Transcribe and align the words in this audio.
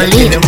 Molina. 0.00 0.39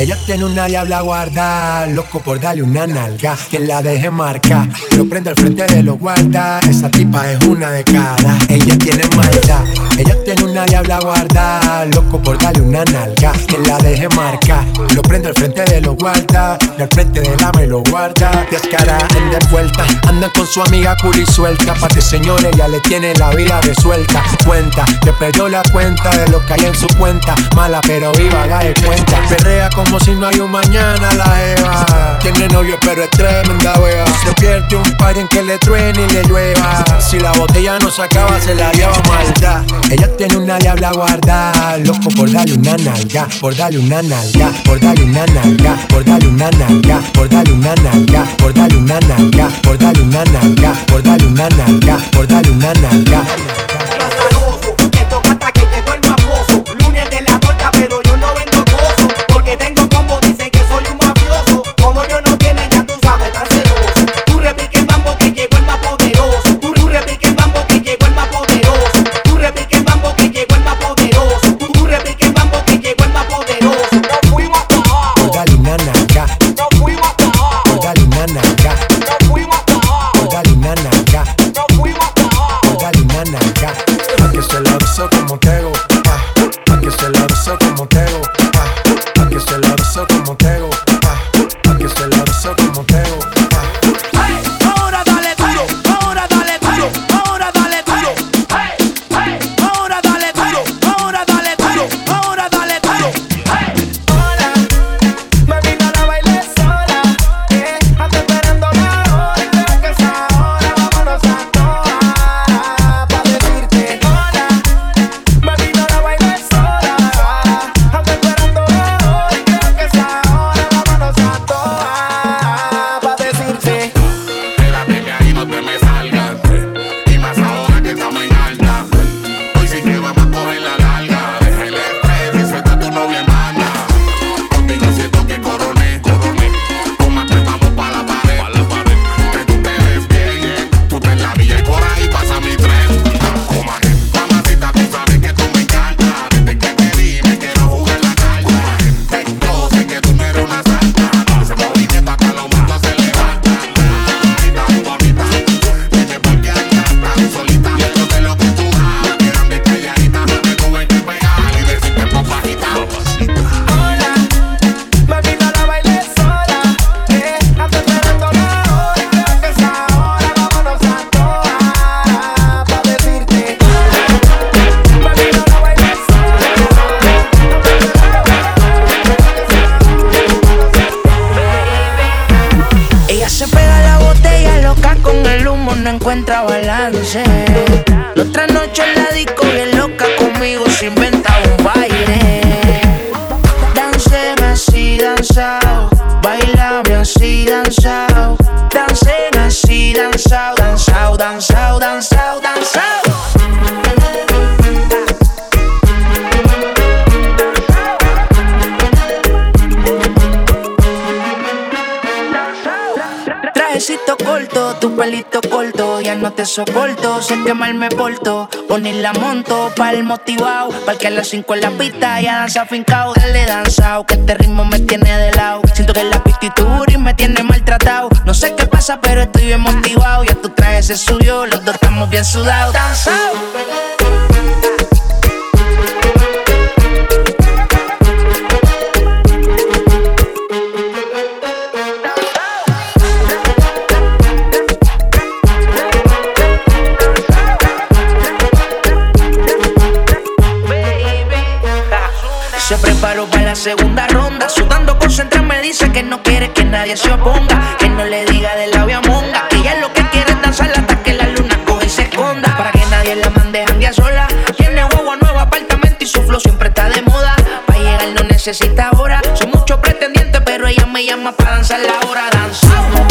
Ella 0.00 0.16
tiene 0.24 0.46
una 0.46 0.64
diabla 0.64 1.02
guarda, 1.02 1.84
loco 1.88 2.20
por 2.20 2.40
darle 2.40 2.62
una 2.62 2.86
nalga, 2.86 3.36
que 3.50 3.58
la 3.58 3.82
deje 3.82 4.10
marca. 4.10 4.66
Lo 4.96 5.06
prende 5.06 5.28
al 5.28 5.36
frente 5.36 5.66
de 5.66 5.82
los 5.82 5.98
guarda, 5.98 6.58
esa 6.60 6.90
tipa 6.90 7.30
es 7.30 7.44
una 7.44 7.70
de 7.70 7.84
cada. 7.84 8.38
Ella 8.48 8.78
tiene 8.78 9.04
maldad, 9.14 9.62
ella 9.98 10.16
tiene 10.24 10.44
una 10.44 10.64
diabla 10.64 11.00
guarda, 11.00 11.84
loco 11.84 12.18
por 12.22 12.38
darle 12.38 12.62
una 12.62 12.82
nalga, 12.84 13.32
que 13.46 13.58
la 13.58 13.76
deje 13.76 14.08
marca. 14.16 14.64
Lo 14.94 15.02
prende 15.02 15.28
al 15.28 15.34
frente 15.34 15.66
de 15.66 15.82
los 15.82 15.96
guarda, 15.96 16.56
y 16.78 16.80
al 16.80 16.88
frente 16.88 17.20
de 17.20 17.36
la 17.36 17.52
me 17.52 17.66
lo 17.66 17.82
guarda. 17.82 18.46
Descara, 18.50 18.96
anda 18.96 19.38
de 19.38 19.46
vuelta, 19.50 19.84
anda 20.08 20.30
con 20.34 20.46
su 20.46 20.62
amiga 20.62 20.96
curi 21.02 21.26
suelta. 21.26 21.74
Pate 21.74 22.00
señores, 22.00 22.48
ella 22.54 22.68
le 22.68 22.80
tiene 22.80 23.12
la 23.16 23.28
vida 23.34 23.60
resuelta. 23.60 24.24
Cuenta, 24.46 24.86
que 25.04 25.12
perdió 25.12 25.46
la 25.50 25.62
cuenta 25.70 26.08
de 26.16 26.26
lo 26.30 26.40
que 26.46 26.54
hay 26.54 26.64
en 26.64 26.74
su 26.74 26.86
cuenta. 26.96 27.34
Mala 27.54 27.82
pero 27.82 28.12
viva, 28.12 28.46
da 28.46 28.60
de 28.60 28.72
cuenta. 28.82 29.20
Perrea 29.28 29.68
como 29.90 30.04
si 30.04 30.14
no 30.14 30.28
hay 30.28 30.38
un 30.38 30.52
mañana 30.52 31.12
la 31.14 31.50
Eva. 31.50 32.18
Tiene 32.20 32.46
novio 32.48 32.78
pero 32.80 33.02
es 33.02 33.10
tremenda 33.10 33.74
wea. 33.80 34.04
Se 34.24 34.32
pierde 34.34 34.76
un 34.76 34.96
par 34.96 35.18
en 35.18 35.26
que 35.26 35.42
le 35.42 35.58
truene 35.58 36.06
y 36.08 36.12
le 36.12 36.22
llueva. 36.24 36.84
Si 37.00 37.18
la 37.18 37.32
botella 37.32 37.76
no 37.80 37.90
se 37.90 38.02
acaba, 38.02 38.40
se 38.40 38.54
la 38.54 38.70
lleva 38.70 38.94
maldad. 39.08 39.64
Ella 39.90 40.16
tiene 40.16 40.36
una 40.36 40.58
diabla 40.58 40.92
guarda, 40.92 41.76
loco 41.78 42.08
por 42.16 42.30
darle 42.30 42.54
una 42.54 42.76
nalga, 42.76 43.26
por 43.40 43.56
darle 43.56 43.80
una 43.80 44.00
nalga, 44.02 44.52
por 44.64 44.78
darle 44.78 45.04
una 45.04 45.26
nalga, 45.26 45.76
por 45.88 46.04
darle 46.04 46.28
una 46.28 46.50
nalga, 46.52 47.00
por 47.12 47.28
darle 47.28 47.52
una 47.52 47.70
nalga, 47.74 48.24
por 48.38 48.54
darle 48.54 48.78
una 48.78 49.00
nalga, 49.00 49.48
por 49.64 49.78
darle 49.78 50.02
una 50.04 50.24
nalga, 50.24 50.72
por 50.86 51.02
darle 51.02 51.26
una 51.26 51.48
nalga, 51.48 51.98
por 52.12 52.28
darle 52.28 52.50
una 52.52 52.72
nalga. 52.74 53.89
Soporto, 216.50 217.22
sé 217.22 217.38
que 217.44 217.54
mal 217.54 217.74
me 217.74 217.88
porto. 217.88 218.48
Poner 218.68 218.96
la 218.96 219.12
monto 219.12 219.70
pa' 219.76 219.92
el 219.92 220.04
motivado, 220.04 220.70
para 220.84 220.98
que 220.98 221.06
a 221.06 221.10
las 221.10 221.28
5 221.28 221.54
en 221.54 221.60
la 221.60 221.70
pista 221.70 222.20
ya 222.20 222.40
danza 222.40 222.66
fincao. 222.66 223.14
Dale 223.14 223.46
danzao, 223.46 224.04
que 224.04 224.14
este 224.14 224.34
ritmo 224.34 224.64
me 224.64 224.80
tiene 224.80 225.16
de 225.16 225.32
lado. 225.32 225.62
Siento 225.74 225.92
que 225.92 226.04
la 226.04 226.22
y 226.88 226.96
me 226.98 227.14
tiene 227.14 227.42
maltratado. 227.42 228.08
No 228.24 228.34
sé 228.34 228.54
qué 228.56 228.66
pasa, 228.66 229.00
pero 229.00 229.22
estoy 229.22 229.46
bien 229.46 229.60
motivado. 229.60 230.24
Ya 230.24 230.34
tú 230.34 230.48
traes 230.50 230.90
el 230.90 230.98
suyo, 230.98 231.46
los 231.46 231.64
dos 231.64 231.74
estamos 231.74 232.10
bien 232.10 232.24
sudados. 232.24 232.74
Danzao. 232.74 234.19
Segunda 253.60 254.06
ronda. 254.06 254.48
Sudando 254.48 254.98
concentrado 254.98 255.46
me 255.46 255.60
dice 255.60 255.90
que 255.92 256.02
no 256.02 256.22
quiere 256.22 256.52
que 256.52 256.64
nadie 256.64 256.96
se 256.96 257.12
oponga. 257.12 257.76
Que 257.78 257.88
no 257.88 258.04
le 258.04 258.24
diga 258.24 258.54
de 258.56 258.68
la 258.68 258.82
a 258.82 259.00
monga. 259.02 259.48
Que 259.48 259.56
ella 259.56 259.76
lo 259.80 259.92
que 259.92 260.02
quiere 260.08 260.30
es 260.32 260.42
danzar 260.42 260.70
hasta 260.70 261.02
que 261.02 261.14
la 261.14 261.26
luna 261.28 261.58
coge 261.66 261.86
y 261.86 261.90
se 261.90 262.02
esconda. 262.02 262.56
Para 262.56 262.70
que 262.72 262.84
nadie 262.86 263.16
la 263.16 263.30
mande 263.30 263.64
a 263.86 263.92
sola. 263.92 264.26
Tiene 264.56 264.84
huevo 264.84 265.16
nuevo 265.16 265.38
apartamento 265.38 266.04
y 266.04 266.06
su 266.06 266.22
flow 266.22 266.40
siempre 266.40 266.68
está 266.68 266.88
de 266.88 267.02
moda. 267.02 267.34
Para 267.66 267.78
llegar 267.78 268.08
no 268.14 268.22
necesita 268.28 268.90
hora. 268.96 269.20
Soy 269.34 269.48
mucho 269.48 269.80
pretendiente, 269.80 270.40
pero 270.40 270.66
ella 270.66 270.86
me 270.86 271.04
llama 271.04 271.32
para 271.32 271.56
danzar 271.56 271.80
la 271.80 272.08
hora. 272.08 272.30
Danza. 272.30 273.09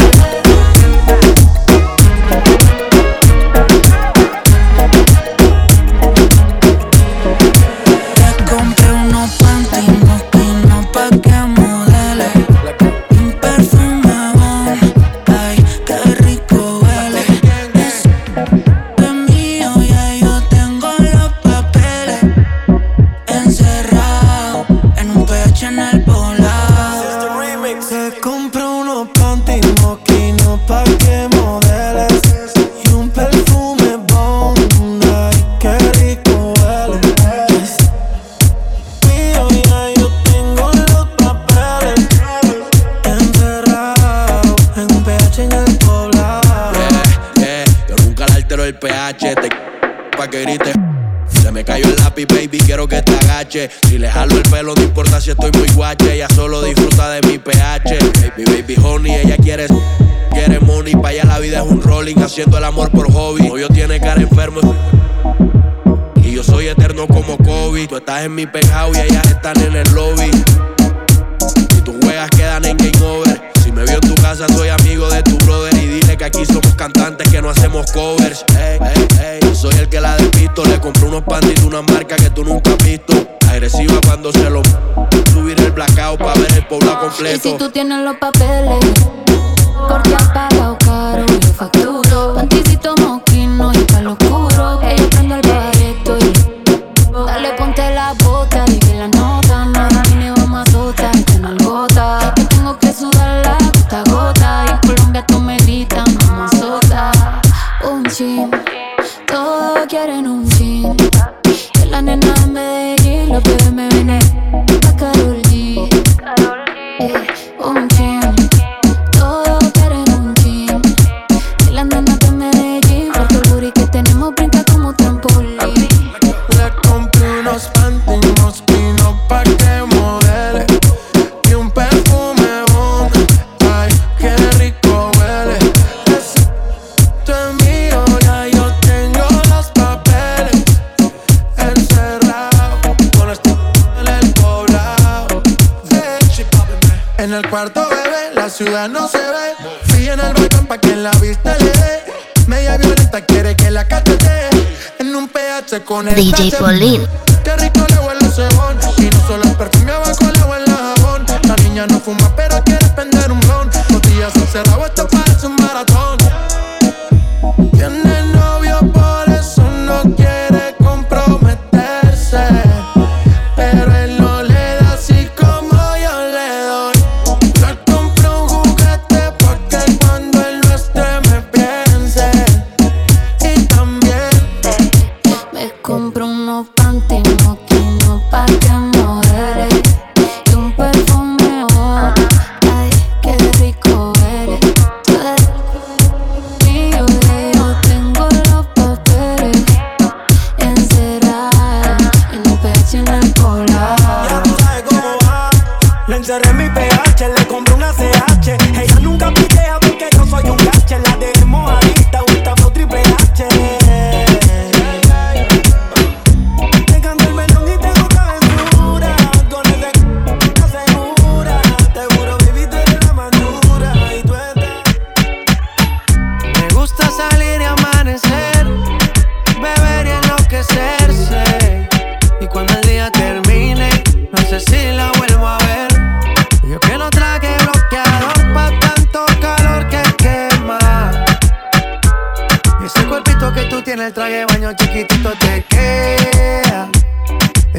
Haciendo 62.18 62.58
el 62.58 62.64
amor 62.64 62.90
por 62.92 63.12
hobby. 63.12 63.48
yo 63.60 63.68
tiene 63.70 64.00
cara 64.00 64.22
enfermo. 64.22 64.62
Y 66.24 66.32
yo 66.32 66.44
soy 66.44 66.68
eterno 66.68 67.08
como 67.08 67.38
Kobe. 67.38 67.88
Tú 67.88 67.98
estás 67.98 68.24
en 68.24 68.36
mi 68.36 68.46
penthouse 68.46 68.98
y 68.98 69.02
ellas 69.02 69.26
están 69.28 69.60
en 69.62 69.76
el 69.76 69.92
lobby. 69.94 70.32
Si 71.70 71.82
tus 71.82 71.96
juegas 72.02 72.30
quedan 72.32 72.66
en 72.66 72.78
game 72.78 73.06
over. 73.06 73.52
Si 73.64 73.72
me 73.72 73.84
vio 73.84 73.96
en 73.96 74.02
tu 74.02 74.16
casa, 74.16 74.48
soy 74.50 74.70
amigo 74.70 75.10
de 75.10 75.22
tu 75.24 75.38
brother. 75.46 75.74
Y 75.76 75.88
dile 75.88 76.18
que 76.18 76.26
aquí 76.26 76.46
somos 76.46 76.74
cantantes 76.76 77.30
que 77.30 77.42
no 77.42 77.50
hacemos 77.50 77.92
covers. 77.92 78.44
Yo 79.42 79.56
soy 79.56 79.76
el 79.76 79.88
que 79.90 80.02
la 80.02 80.18
despisto. 80.18 80.66
Le 80.66 80.80
compré 80.80 81.08
unos 81.08 81.24
de 81.26 81.66
una 81.66 81.82
marca 81.82 82.16
que 82.16 82.30
tú 82.32 82.44
nunca 82.44 82.72
has 82.72 82.84
visto. 82.84 83.14
Agresiva 83.50 84.00
cuando 84.06 84.32
se 84.32 84.50
lo 84.50 84.62
subir 85.32 85.60
el 85.60 85.72
blackout 85.72 86.20
para 86.20 86.40
ver 86.40 86.54
el 86.54 86.66
pueblo 86.66 87.00
completo. 87.00 87.48
Y 87.48 87.52
si 87.52 87.58
tú 87.58 87.70
tienes 87.70 88.04
los 88.04 88.18
papeles 88.18 88.86
porque 89.88 90.14
has 90.16 90.30
pagado 90.30 90.78
caro, 90.80 91.26
facturo. 91.60 92.00
DJ 156.06 156.52
Pauline. 156.58 157.06
Qué 157.44 157.56
rico 157.58 157.86
le 157.90 158.00
huele 158.00 158.26
el 158.26 158.32
cebón. 158.32 158.78
Y 158.98 159.10
no 159.10 159.28
solo 159.28 159.44
el 159.44 159.56
perfume 159.56 159.92
abajo 159.92 160.32
le 160.32 160.44
huele 160.44 160.66
el 160.66 160.72
jabón. 160.72 161.26
La 161.48 161.56
niña 161.58 161.88
no 161.88 162.00
fuma, 162.00 162.34
pero 162.36 162.64
quiere 162.64 162.88
prender 162.90 163.32
un 163.32 163.40
blon. 163.42 163.70
Los 163.90 164.02
días 164.04 164.34
encerrados, 164.36 164.86
esto 164.88 165.08
parece 165.08 165.48
un 165.48 165.56
maratón. 165.58 165.99
sola. 203.60 203.96
Ya 204.30 204.44
tú 204.44 204.56
sabes 204.60 204.84
cómo 204.84 205.18
va. 205.26 205.50
La 206.08 206.16
encerré 206.16 206.50
en 206.50 206.58
mi 206.58 206.70
pedazo 206.70 207.09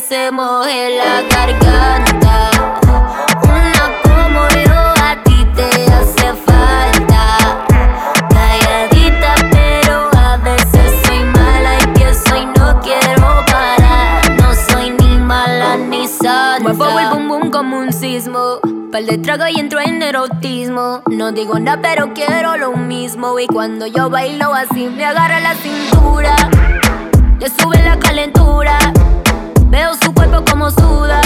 se 0.00 0.30
moje 0.30 0.96
la 0.96 1.22
garganta. 1.22 2.50
Una 3.42 3.84
como 4.02 4.48
yo 4.66 4.80
a 5.02 5.22
ti 5.22 5.46
te 5.54 5.92
hace 5.92 6.32
falta. 6.44 7.66
Calladita, 8.28 9.34
pero 9.52 10.10
a 10.16 10.36
veces 10.38 10.92
soy 11.04 11.24
mala 11.24 11.78
y 11.80 11.86
pienso 11.98 12.36
y 12.36 12.46
no 12.46 12.80
quiero 12.80 13.44
parar. 13.46 14.30
No 14.40 14.54
soy 14.54 14.90
ni 14.90 15.18
mala 15.18 15.76
ni 15.76 16.08
santa. 16.08 16.60
Muevo 16.60 16.98
el 16.98 17.08
bum 17.10 17.28
bum 17.28 17.50
como 17.50 17.78
un 17.78 17.92
sismo. 17.92 18.58
Pal 18.90 19.06
de 19.06 19.18
trago 19.18 19.46
y 19.46 19.60
entro 19.60 19.80
en 19.80 20.02
erotismo. 20.02 21.02
No 21.08 21.30
digo 21.32 21.58
nada, 21.58 21.80
pero 21.82 22.12
quiero 22.14 22.56
lo 22.56 22.72
mismo. 22.72 23.38
Y 23.38 23.46
cuando 23.46 23.86
yo 23.86 24.10
bailo 24.10 24.54
así, 24.54 24.88
me 24.88 25.04
agarra 25.04 25.40
la 25.40 25.54
cintura. 25.54 26.34
Le 27.38 27.48
sube 27.48 27.80
la 27.82 27.98
calentura. 27.98 28.78
Veo 29.74 29.92
su 30.00 30.14
cuerpo 30.14 30.44
como 30.48 30.70
suda. 30.70 31.20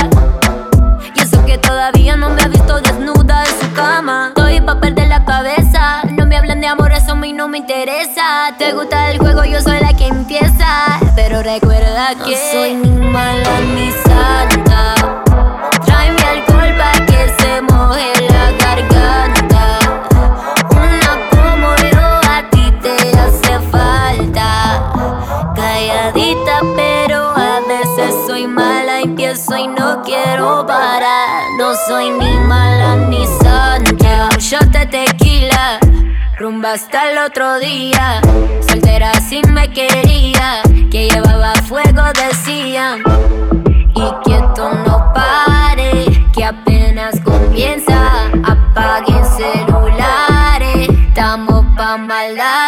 Y 1.15 1.21
eso 1.21 1.45
que 1.45 1.59
todavía 1.59 2.17
no 2.17 2.31
me 2.31 2.41
ha 2.41 2.49
visto 2.49 2.81
desnuda 2.81 3.45
en 3.45 3.61
su 3.61 3.75
cama. 3.75 4.29
Estoy 4.29 4.63
pa' 4.63 4.81
perder 4.81 5.09
la 5.09 5.23
cabeza. 5.23 6.03
No 6.17 6.25
me 6.25 6.35
hablan 6.35 6.63
de 6.63 6.67
amor, 6.67 6.91
eso 6.93 7.13
a 7.13 7.15
mí 7.15 7.35
no 7.35 7.47
me 7.47 7.59
interesa. 7.59 8.55
Te 8.57 8.73
gusta 8.73 9.11
el 9.11 9.19
juego, 9.19 9.45
yo 9.45 9.61
soy 9.61 9.79
la 9.81 9.93
que 9.93 10.07
empieza. 10.07 10.99
Pero 11.15 11.43
recuerda 11.43 12.15
que 12.25 12.31
no 12.31 12.53
soy 12.53 12.75
ni 12.75 12.89
mala 12.89 13.61
ni 13.75 13.93
santa. 13.93 14.68
Empiezo 29.39 29.57
y 29.57 29.69
no 29.69 30.03
quiero 30.03 30.67
parar. 30.67 31.45
No 31.59 31.73
soy 31.87 32.11
ni 32.11 32.39
mala 32.41 32.97
ni 32.97 33.25
santa. 33.25 34.31
Un 34.33 34.39
shot 34.39 34.65
de 34.73 34.85
tequila. 34.87 35.79
Rumba 36.39 36.73
hasta 36.73 37.13
el 37.13 37.19
otro 37.19 37.61
día. 37.61 38.21
Soltera 38.69 39.13
si 39.21 39.41
me 39.43 39.71
quería. 39.71 40.63
Que 40.91 41.09
llevaba 41.09 41.53
fuego, 41.69 42.03
decían. 42.15 43.05
Y 43.95 44.13
que 44.25 44.39
esto 44.39 44.73
no 44.85 45.13
pare. 45.15 46.27
Que 46.33 46.45
apenas 46.45 47.21
comienza. 47.21 48.11
Apaguen 48.43 49.25
celulares. 49.25 50.89
Estamos 51.11 51.65
pa' 51.77 51.97
maldades. 51.97 52.68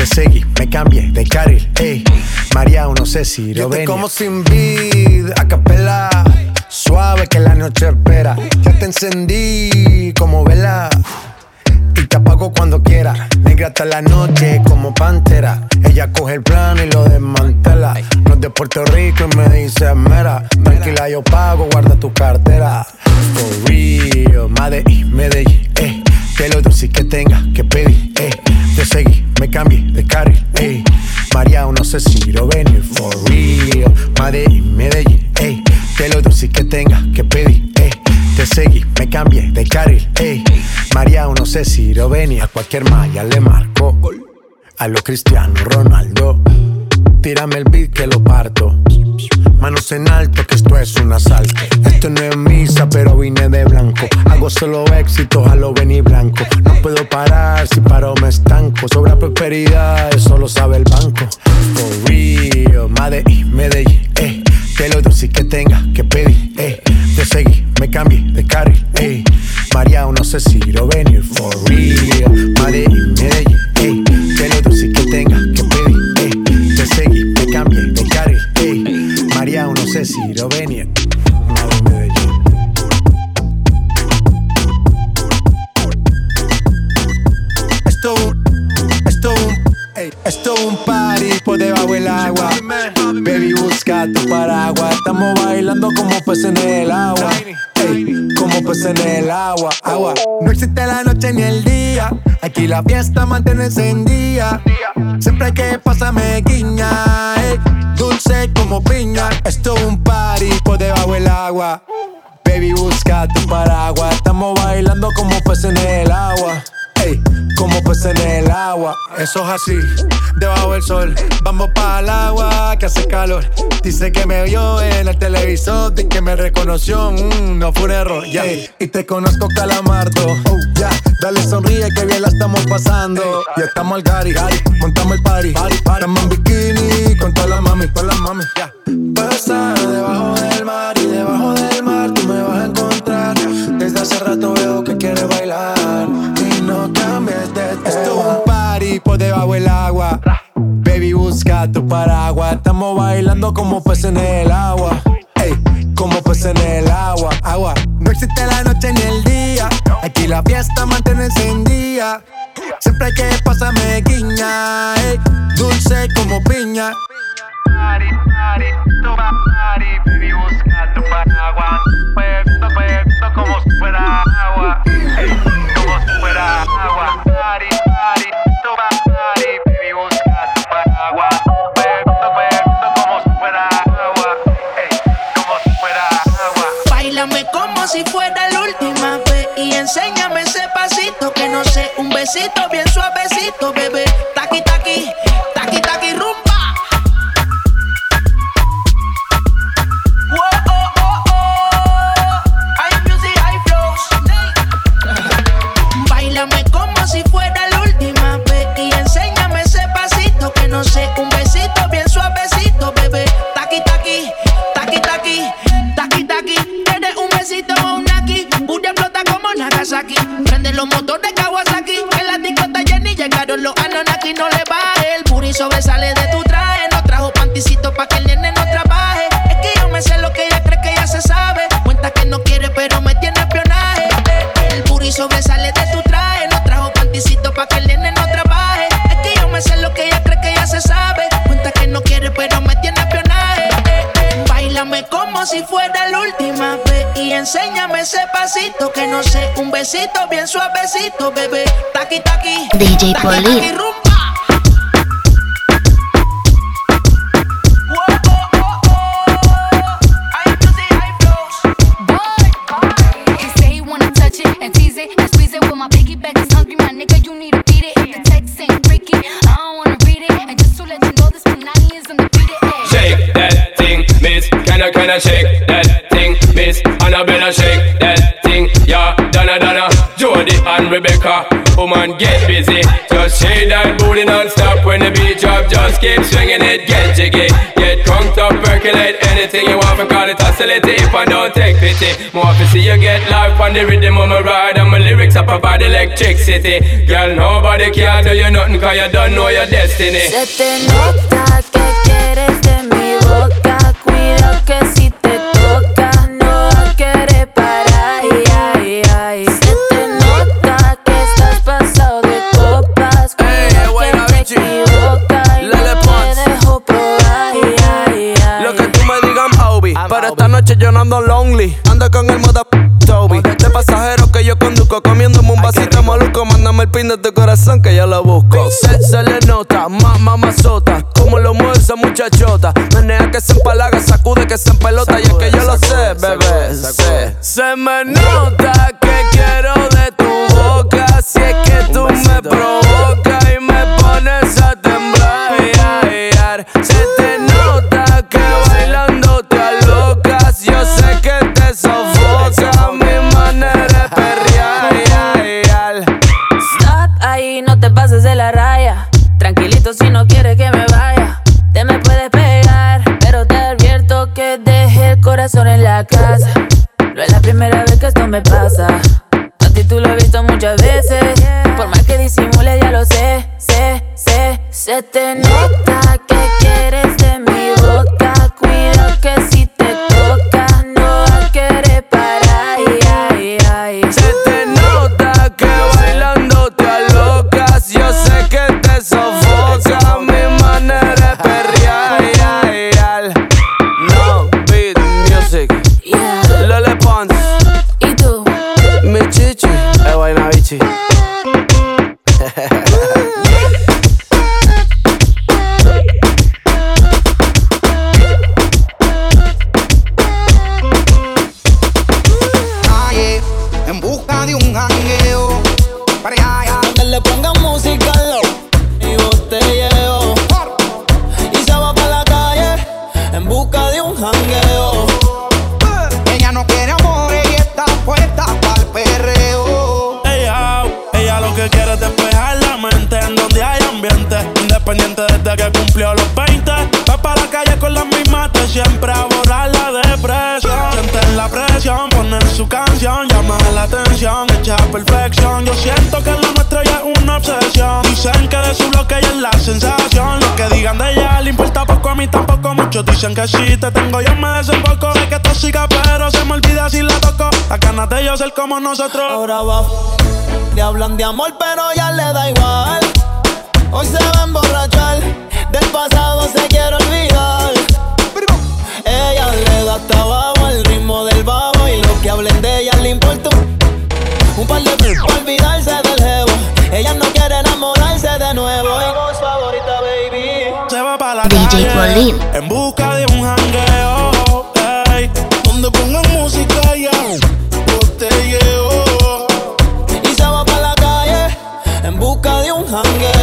Te 0.00 0.06
seguí, 0.06 0.42
me 0.58 0.66
cambié 0.66 1.10
de 1.12 1.26
carril, 1.26 1.70
eh. 1.78 2.02
María, 2.54 2.86
no 2.86 3.04
sé 3.04 3.22
si 3.22 3.52
lo 3.52 3.68
venir. 3.68 3.86
como 3.86 4.08
sin 4.08 4.42
vid, 4.44 5.26
a 5.36 5.46
capela. 5.46 6.08
Suave 6.70 7.26
que 7.26 7.38
la 7.38 7.54
noche 7.54 7.88
espera. 7.88 8.34
Ya 8.62 8.78
te 8.78 8.86
encendí 8.86 10.14
como 10.18 10.42
vela 10.42 10.88
y 11.94 12.06
te 12.06 12.16
apago 12.16 12.50
cuando 12.50 12.82
quiera. 12.82 13.28
Negra 13.40 13.66
hasta 13.66 13.84
la 13.84 14.00
noche 14.00 14.62
como 14.64 14.94
pantera. 14.94 15.68
Ella 15.84 16.10
coge 16.10 16.36
el 16.36 16.42
plano 16.42 16.82
y 16.82 16.90
lo 16.90 17.04
desmantela. 17.04 17.92
No 18.24 18.32
es 18.32 18.40
de 18.40 18.48
Puerto 18.48 18.82
Rico 18.86 19.28
y 19.30 19.36
me 19.36 19.50
dice 19.50 19.94
mera. 19.94 20.48
Tranquila, 20.64 21.10
yo 21.10 21.22
pago, 21.22 21.68
guarda 21.70 21.94
tu 21.96 22.10
cartera. 22.14 22.86
For 23.34 23.68
real, 23.68 24.48
Medellín, 24.48 25.14
Medellín, 25.14 25.70
eh. 25.76 25.99
Que 26.40 26.48
lo 26.48 26.62
dulce 26.62 26.88
que 26.88 27.04
tenga 27.04 27.44
que 27.54 27.62
pedir, 27.64 28.14
eh. 28.18 28.30
Te 28.74 28.86
seguí, 28.86 29.26
me 29.38 29.50
cambié 29.50 29.82
de 29.92 30.06
carril, 30.06 30.42
eh. 30.54 30.82
María, 31.34 31.66
no 31.66 31.84
sé 31.84 32.00
si 32.00 32.32
lo 32.32 32.46
venir. 32.46 32.82
For 32.82 33.14
real, 33.28 33.92
Medellín, 34.18 34.74
Medellín, 34.74 35.30
eh. 35.38 35.62
Que 35.98 36.08
lo 36.08 36.22
dulce 36.22 36.48
que 36.48 36.64
tenga 36.64 37.04
que 37.14 37.24
pedir, 37.24 37.70
eh. 37.78 37.90
Te 38.36 38.46
seguí, 38.46 38.82
me 38.98 39.10
cambié 39.10 39.50
de 39.52 39.66
carril, 39.66 40.08
ey. 40.18 40.42
María, 40.94 41.26
no 41.26 41.44
sé 41.44 41.62
si 41.66 41.92
lo. 41.92 42.06
A 42.06 42.46
cualquier 42.46 42.88
malla 42.88 43.22
le 43.22 43.38
marco. 43.38 43.98
A 44.78 44.88
lo 44.88 44.96
Cristiano 45.02 45.52
Ronaldo. 45.62 46.40
Tírame 47.20 47.56
el 47.56 47.64
beat 47.64 47.92
que 47.92 48.06
lo 48.06 48.24
parto. 48.24 48.80
Manos 49.60 49.92
en 49.92 50.08
alto, 50.08 50.46
que 50.46 50.54
esto 50.54 50.78
es 50.78 50.96
un 50.96 51.12
asalto. 51.12 51.54
Esto 51.84 52.08
no 52.08 52.22
es 52.22 52.36
misa, 52.36 52.88
pero 52.88 53.16
vine 53.16 53.48
de 53.48 53.64
blanco. 53.64 54.06
Hago 54.30 54.48
solo 54.48 54.84
éxitos 54.86 55.46
a 55.46 55.54
lo 55.54 55.74
venir 55.74 56.02
blanco. 56.02 56.44
No 56.64 56.74
puedo 56.80 57.06
parar, 57.08 57.68
si 57.68 57.80
paro 57.80 58.14
me 58.22 58.28
estanco. 58.28 58.88
Sobra 58.92 59.18
prosperidad, 59.18 60.14
eso 60.14 60.38
lo 60.38 60.48
sabe 60.48 60.78
el 60.78 60.84
banco. 60.84 61.28
For 61.74 62.08
real, 62.08 62.88
Medellín, 62.88 63.54
Medellín, 63.54 64.08
eh. 64.16 64.42
Que 64.76 64.88
lo 64.88 65.02
dulce 65.02 65.28
que 65.28 65.44
tenga 65.44 65.84
que 65.94 66.04
pedir, 66.04 66.52
eh. 66.56 66.80
Te 67.14 67.24
seguí, 67.26 67.66
me 67.78 67.90
cambié 67.90 68.22
de 68.32 68.46
carril, 68.46 68.86
eh. 68.94 69.22
María, 69.74 70.06
no 70.06 70.24
sé 70.24 70.40
si 70.40 70.58
lo 70.72 70.86
venir, 70.88 71.22
for 71.22 71.54
real. 71.68 72.54
Medellín, 72.64 73.12
Medellín, 73.12 73.58
eh. 73.76 74.04
Que 74.38 74.48
lo 74.48 74.62
dulce 74.62 74.89
que 74.89 74.89
María, 80.10 80.26
no 80.26 80.28
sé 80.28 80.32
si 80.32 80.34
lo 80.34 80.48
venir. 80.48 80.88
Medellín. 81.84 82.30
Esto 87.86 88.14
esto 89.06 89.34
esto 90.24 90.54
un 90.66 90.76
party 90.84 91.30
por 91.44 91.58
debajo 91.58 91.92
del 91.92 92.08
agua. 92.08 92.50
Baby, 93.22 93.52
busca 93.54 94.06
tu 94.12 94.28
paraguas. 94.28 94.94
Estamos 94.94 95.34
bailando 95.42 95.88
como 95.94 96.18
peces 96.24 96.46
en 96.46 96.56
el 96.56 96.90
agua. 96.90 97.30
Como 98.38 98.62
peces 98.62 98.86
en 98.86 98.98
el 98.98 99.30
agua, 99.30 99.70
agua. 99.82 100.14
No 100.40 100.50
existe 100.50 100.86
la 100.86 101.04
noche 101.04 101.32
ni 101.32 101.42
el 101.42 101.64
día. 101.64 102.10
Aquí 102.42 102.66
la 102.66 102.82
fiesta 102.82 103.26
mantiene 103.26 103.66
encendida. 103.66 104.62
Siempre 105.18 105.52
que 105.52 105.78
pasa 105.78 106.10
me 106.10 106.40
guiña. 106.40 107.34
ey, 107.36 107.58
dulce 107.96 108.50
como 108.54 108.82
piña. 108.82 109.28
Esto 109.44 109.74
un 109.86 110.02
party 110.02 110.50
por 110.64 110.78
debajo 110.78 111.12
del 111.12 111.28
agua. 111.28 111.82
Baby, 112.44 112.72
busca 112.72 113.28
tu 113.28 113.46
paraguas. 113.46 114.14
Estamos 114.14 114.58
bailando 114.62 115.08
como 115.14 115.38
peces 115.40 115.66
en 115.66 115.76
el 115.76 116.10
agua. 116.10 116.62
Ey, 117.04 117.22
como 117.56 117.82
peces 117.82 118.18
en 118.20 118.44
el 118.44 118.50
agua. 118.50 118.96
Eso 119.18 119.42
es 119.42 119.48
así, 119.48 119.78
debajo 120.36 120.72
del 120.72 120.82
sol. 120.82 121.14
Vamos 121.42 121.70
para 121.74 122.00
el 122.00 122.08
agua 122.08 122.76
que 122.78 122.86
hace 122.86 123.06
calor. 123.06 123.44
Dice 123.82 124.12
que 124.12 124.26
me 124.26 124.44
vio 124.44 124.80
en 124.82 125.08
el 125.08 125.18
televisor 125.18 125.92
y 125.96 126.04
que 126.04 126.20
me 126.20 126.36
reconoció. 126.36 127.10
Mm, 127.12 127.58
no 127.58 127.72
fue 127.72 127.84
un 127.84 127.90
error, 127.92 128.26
ya. 128.26 128.44
Y 128.78 128.86
te 128.88 129.06
conozco, 129.06 129.48
calamardo. 129.54 130.26
Oh, 130.50 130.58
ya, 130.74 130.90
dale 131.22 131.42
sonríe 131.42 131.88
que 131.94 132.04
bien 132.04 132.22
la 132.22 132.28
estamos 132.28 132.64
pasando. 132.66 133.44
Ya 133.56 133.64
estamos 133.64 133.96
al 133.96 134.02
gari, 134.02 134.34
montamos 134.80 135.16
el 135.16 135.22
party. 135.22 135.54
Estamos 135.70 136.22
en 136.22 136.28
bikini 136.28 137.18
con 137.18 137.32
todas 137.34 137.50
las 137.50 137.62
mami, 137.62 137.88
con 137.88 138.06
las 138.06 138.18
mami. 138.20 138.44
Ya. 138.56 138.72
Pasa 139.14 139.74
debajo 139.74 140.34
del 140.34 140.64
mar 140.64 140.98
y 140.98 141.06
debajo 141.06 141.54
del 141.54 141.82
mar 141.82 142.12
tú 142.14 142.26
me 142.26 142.42
vas 142.42 142.60
a 142.60 142.64
encontrar. 142.66 143.38
Desde 143.78 144.00
hace 144.00 144.18
rato 144.18 144.52
veo 144.54 144.84
que 144.84 144.96
quieres 144.96 145.26
bailar 145.28 145.79
por 149.02 149.18
debajo 149.18 149.52
del 149.54 149.68
agua. 149.68 150.20
Baby, 150.54 151.12
busca 151.12 151.70
tu 151.70 151.86
paraguas. 151.86 152.54
Estamos 152.54 152.96
bailando 152.96 153.52
como 153.54 153.82
peces 153.82 154.06
en 154.06 154.16
el 154.16 154.50
agua. 154.50 155.00
Ey, 155.36 155.54
como 155.94 156.22
peces 156.22 156.46
en 156.46 156.56
el 156.58 156.90
agua, 156.90 157.30
agua. 157.42 157.74
No 158.00 158.10
existe 158.10 158.46
la 158.46 158.62
noche 158.64 158.92
ni 158.92 159.02
el 159.02 159.24
día. 159.24 159.68
Aquí 160.02 160.26
la 160.26 160.42
fiesta 160.42 160.86
mantiene 160.86 161.26
encendida. 161.26 162.22
Siempre 162.80 163.12
que 163.14 163.28
pasa 163.44 163.72
me 163.72 164.00
guiña. 164.02 164.94
ey, 164.96 165.18
dulce 165.56 166.08
como 166.14 166.42
piña. 166.44 166.92
party, 167.66 168.06
party, 168.26 168.66
toma 169.02 169.30
party, 169.46 169.98
baby 170.06 170.32
busca 170.32 170.92
tu 170.94 171.02
paraguas, 171.08 171.80
puesto, 172.14 172.68
puesto 172.74 173.34
como 173.34 173.60
si 173.62 173.70
fuera 173.78 174.22
agua, 174.22 174.82
ey, 174.86 175.30
como 175.74 176.00
si 176.00 176.20
fuera 176.20 176.62
agua, 176.62 177.22
party, 177.24 177.59
besito 192.32 192.68
bien 192.70 192.89
Anonaki, 224.00 224.32
no 224.32 224.48
le 224.48 224.62
baje. 224.68 225.16
El 225.18 225.24
booty 225.30 225.52
sobresale 225.52 226.14
de 226.14 226.26
tu 226.28 226.42
traje, 226.44 226.88
no 226.90 227.02
trajo 227.02 227.30
panticito 227.32 227.92
pa' 227.92 228.06
que 228.06 228.16
el 228.16 228.24
nene 228.24 228.50
no 228.52 228.62
trabaje. 228.70 229.28
Es 229.50 229.56
que 229.56 229.78
yo 229.78 229.88
me 229.88 230.00
sé 230.00 230.16
lo 230.18 230.32
que 230.32 230.46
ella 230.46 230.62
cree 230.62 230.80
que 230.80 230.94
ya 230.94 231.06
se 231.06 231.20
sabe. 231.20 231.68
Cuenta 231.84 232.10
que 232.10 232.24
no 232.24 232.42
quiere, 232.42 232.70
pero 232.70 233.00
me 233.02 233.14
tiene 233.16 233.38
espionaje. 233.38 234.08
El 234.70 234.82
booty 234.84 235.12
sobresale 235.12 235.72
de 235.72 235.86
tu 235.92 236.02
traje, 236.02 236.48
no 236.50 236.62
trajo 236.62 236.90
panticito 236.94 237.52
pa' 237.52 237.66
que 237.66 237.76
el 237.76 237.88
nene 237.88 238.12
no 238.12 238.26
trabaje. 238.28 238.88
Es 239.10 239.16
que 239.16 239.38
yo 239.38 239.48
me 239.48 239.60
sé 239.60 239.76
lo 239.76 239.92
que 239.92 240.06
ella 240.06 240.22
cree 240.22 240.40
que 240.40 240.54
ya 240.54 240.66
se 240.66 240.80
sabe. 240.80 241.28
Cuenta 241.46 241.70
que 241.70 241.86
no 241.86 242.02
quiere, 242.02 242.30
pero 242.30 242.58
me 242.62 242.74
tiene 242.76 242.98
espionaje. 243.00 243.68
Bailame 244.48 245.04
como 245.08 245.44
si 245.44 245.62
fuera 245.64 246.08
la 246.08 246.20
última 246.20 246.76
vez 246.86 247.06
y 247.16 247.32
enséñame 247.32 248.00
ese 248.00 248.20
pasito 248.32 248.90
que 248.92 249.06
no 249.06 249.22
sé, 249.22 249.52
un 249.56 249.70
besito 249.70 250.26
bien 250.30 250.48
suavecito, 250.48 251.30
bebé. 251.32 251.64
Taqui 251.92 252.20
taqui. 252.20 252.68
DJ 252.74 253.12
taqui, 253.12 253.42
taqui, 253.42 253.72
Shake 272.90 273.32
that 273.34 273.76
thing, 273.76 274.04
miss. 274.20 274.48
Can 274.48 274.82
I, 274.82 274.90
can 274.90 275.10
I 275.10 275.18
shake 275.18 275.66
that 275.68 276.10
thing, 276.10 276.36
miss? 276.54 276.82
Annabella, 277.06 277.52
shake 277.52 278.00
that 278.00 278.42
thing, 278.42 278.68
yeah. 278.84 279.14
Donna, 279.30 279.58
Donna, 279.60 279.88
Jody 280.16 280.56
and 280.66 280.90
Rebecca. 280.90 281.46
Woman, 281.76 282.18
get 282.18 282.46
busy. 282.48 282.82
Just 283.08 283.40
shake 283.40 283.68
that 283.68 283.98
booty 284.00 284.24
non-stop 284.24 284.84
when 284.84 285.00
the 285.00 285.10
beat 285.12 285.38
drop. 285.38 285.70
Just 285.70 286.00
keep 286.00 286.22
swinging 286.24 286.62
it, 286.62 286.88
get 286.88 287.16
jiggy. 287.16 287.79
It 290.38 290.84
if 290.86 291.14
I 291.14 291.24
don't 291.24 291.52
take 291.54 291.76
pity. 291.78 292.10
More 292.34 292.52
to 292.52 292.66
see 292.68 292.80
you 292.80 292.96
get 292.98 293.28
live 293.30 293.60
on 293.60 293.72
the 293.72 293.86
rhythm 293.86 294.18
of 294.18 294.28
my 294.28 294.40
ride. 294.40 294.78
And 294.78 294.90
my 294.90 294.98
lyrics 294.98 295.36
up 295.36 295.48
about 295.48 295.82
electricity. 295.82 297.06
Girl, 297.06 297.34
nobody 297.34 297.90
can 297.90 298.24
do 298.24 298.34
you 298.36 298.50
nothing 298.50 298.80
cause 298.80 298.96
you 298.96 299.08
don't 299.10 299.34
know 299.34 299.48
your 299.48 299.66
destiny. 299.66 300.20
Se 300.28 300.46
te 300.46 300.86
nota 300.86 301.62
que 301.72 301.86
quieres 302.04 302.60
de 302.62 302.82
mi 302.90 303.16
boca. 303.24 303.78
Que 304.66 304.99
yo 320.90 320.92
no 320.92 321.00
ando 321.00 321.20
lonely. 321.20 321.76
Ando 321.90 322.10
con 322.10 322.28
el 322.30 322.38
moda 322.40 322.62
Toby. 323.06 323.40
De 323.42 323.70
pasajero 323.70 324.30
que 324.32 324.44
yo 324.44 324.58
conduzco. 324.58 325.00
Comiéndome 325.02 325.52
un 325.52 325.62
vasito 325.62 326.02
maluco. 326.02 326.44
Mándame 326.44 326.84
el 326.84 326.90
pin 326.90 327.08
de 327.08 327.18
tu 327.18 327.32
corazón 327.32 327.80
que 327.80 327.94
yo 327.94 328.06
lo 328.06 328.22
busco. 328.22 328.70
Se, 328.70 329.00
se 329.02 329.22
le 329.22 329.38
nota, 329.46 329.88
mamá 329.88 330.36
mazota. 330.36 331.02
Como 331.14 331.38
lo 331.38 331.54
mueve 331.54 331.78
esa 331.78 331.96
muchachota. 331.96 332.72
Menea 332.94 333.30
que 333.30 333.40
se 333.40 333.52
empalaga, 333.52 334.00
sacude 334.00 334.46
que 334.46 334.58
se 334.58 334.70
empelota. 334.70 335.20
y 335.20 335.22
es 335.22 335.34
que 335.34 335.50
yo 335.50 335.62
lo 335.64 335.78
sé, 335.78 336.14
bebé. 336.18 336.74
sé. 336.74 337.36
Se 337.40 337.76
me 337.76 338.04
nota 338.04 338.90
que 339.00 339.22
quiero 339.30 339.74
de 339.90 340.12
tu 340.16 340.54
boca. 340.56 341.22
Si 341.22 341.40
es 341.40 341.54
que 341.64 341.92
tú 341.92 342.06
me 342.08 342.42
provocas 342.42 343.29
de 358.22 358.34
la 358.34 358.52
raya. 358.52 359.08
Tranquilito 359.38 359.94
si 359.94 360.10
no 360.10 360.26
quieres 360.26 360.56
que 360.56 360.70
me 360.70 360.84
vaya. 360.86 361.40
Te 361.72 361.84
me 361.84 361.98
puedes 362.00 362.28
pegar, 362.30 363.02
pero 363.20 363.46
te 363.46 363.56
advierto 363.56 364.32
que 364.34 364.58
dejé 364.58 365.12
el 365.12 365.20
corazón 365.20 365.66
en 365.66 365.82
la 365.82 366.04
casa. 366.04 366.50
No 367.14 367.22
es 367.22 367.32
la 367.32 367.40
primera 367.40 367.84
vez 367.84 367.98
que 367.98 368.06
esto 368.06 368.26
me 368.26 368.42
pasa. 368.42 368.88
A 369.32 369.68
ti 369.72 369.84
tú 369.84 370.00
lo 370.00 370.08
has 370.10 370.16
visto 370.16 370.42
muchas 370.42 370.80
veces. 370.82 371.22
Por 371.76 371.88
más 371.88 372.02
que 372.02 372.18
disimule, 372.18 372.78
ya 372.80 372.90
lo 372.90 373.04
sé, 373.04 373.48
sé, 373.58 374.02
sé. 374.14 374.60
Se 374.70 375.02
te 375.02 375.36
nota 375.36 376.18
que 376.26 376.36
quieres 376.58 377.19
Muchos 453.00 453.16
dicen 453.16 453.34
que 453.34 453.48
si 453.48 453.76
te 453.78 453.90
tengo 453.92 454.20
yo 454.20 454.36
me 454.36 454.48
desemboco. 454.58 455.10
Sé 455.14 455.26
que 455.30 455.36
es 455.36 455.42
tóxica, 455.42 455.88
pero 455.88 456.30
se 456.30 456.44
me 456.44 456.52
olvida 456.52 456.86
si 456.90 457.00
la 457.00 457.18
toco. 457.18 457.48
Las 457.70 457.80
ganas 457.80 458.06
de 458.10 458.20
ellos 458.20 458.38
ser 458.38 458.52
como 458.52 458.78
nosotros. 458.78 459.24
Ahora 459.26 459.62
va. 459.62 459.84
Le 460.74 460.82
hablan 460.82 461.16
de 461.16 461.24
amor, 461.24 461.54
pero 461.58 461.82
ya 461.96 462.12
le 462.12 462.22
da 462.24 462.50
igual. 462.50 463.00
Hoy 463.90 464.04
se 464.06 464.22
va 464.22 464.40
a 464.40 464.44
emborrachar. 464.44 465.18
Del 465.72 465.84
pasado 465.86 466.46
se 466.54 466.66
quiere 466.68 466.94
olvidar. 466.96 467.72
Ella 469.06 469.46
le 469.50 469.84
da 469.86 469.94
hasta 469.94 470.20
abajo 470.20 470.68
el 470.68 470.84
ritmo 470.84 471.24
del 471.24 471.42
babo. 471.42 471.88
Y 471.88 472.02
lo 472.02 472.20
que 472.20 472.28
hablen 472.28 472.60
de 472.60 472.80
ella 472.82 472.92
le 473.00 473.08
importa 473.10 473.48
un- 474.58 474.66
par 474.66 474.82
de 474.82 474.90
para 474.90 475.38
olvidarse 475.38 475.90
del 475.90 476.18
jevo. 476.22 476.50
Ella 476.92 477.14
no 477.14 477.24
quiere 477.32 477.60
enamorarse 477.60 478.28
de 478.28 478.52
nuevo. 478.52 478.88
Su 479.32 479.40
favorita, 479.40 480.00
baby. 480.02 480.74
DJ 481.48 481.86
calle, 481.86 482.34
En 482.54 482.68
busca 482.68 483.16
de 483.16 483.24
un 483.32 483.42
jangueo, 483.42 484.72
ey, 485.14 485.30
donde 485.64 485.90
pongan 485.90 486.22
música 486.32 486.94
y 486.94 487.08
botelleo. 487.86 489.46
Y 490.22 490.34
se 490.34 490.42
va 490.42 490.64
para 490.66 490.80
la 490.80 490.94
calle 490.96 491.56
en 492.04 492.18
busca 492.18 492.60
de 492.60 492.72
un 492.72 492.86
jangueo. 492.86 493.39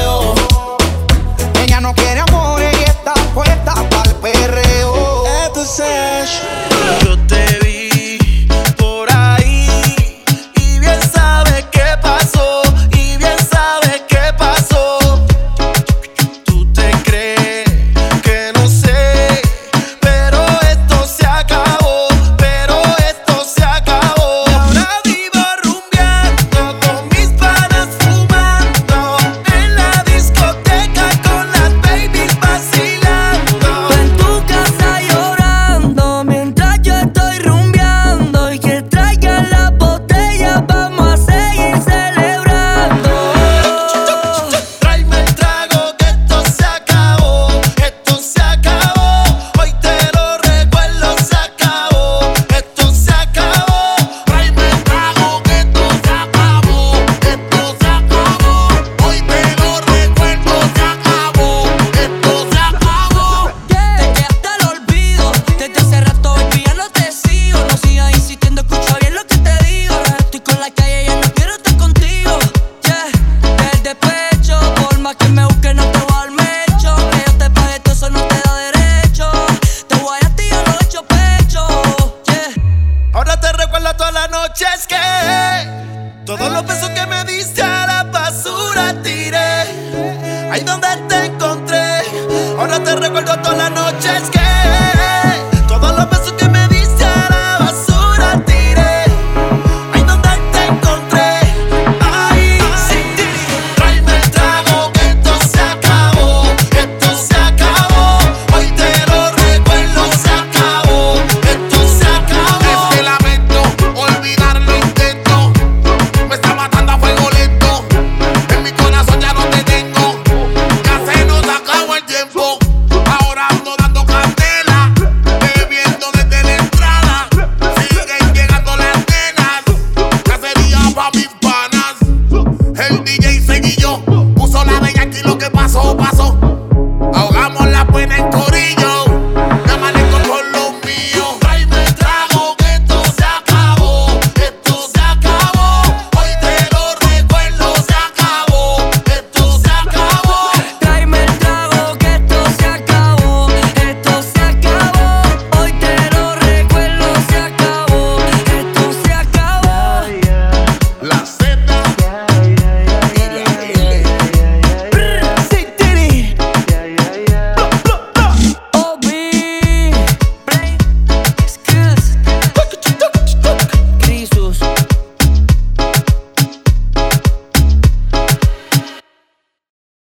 Ahí 90.58 90.64
donde 90.64 90.97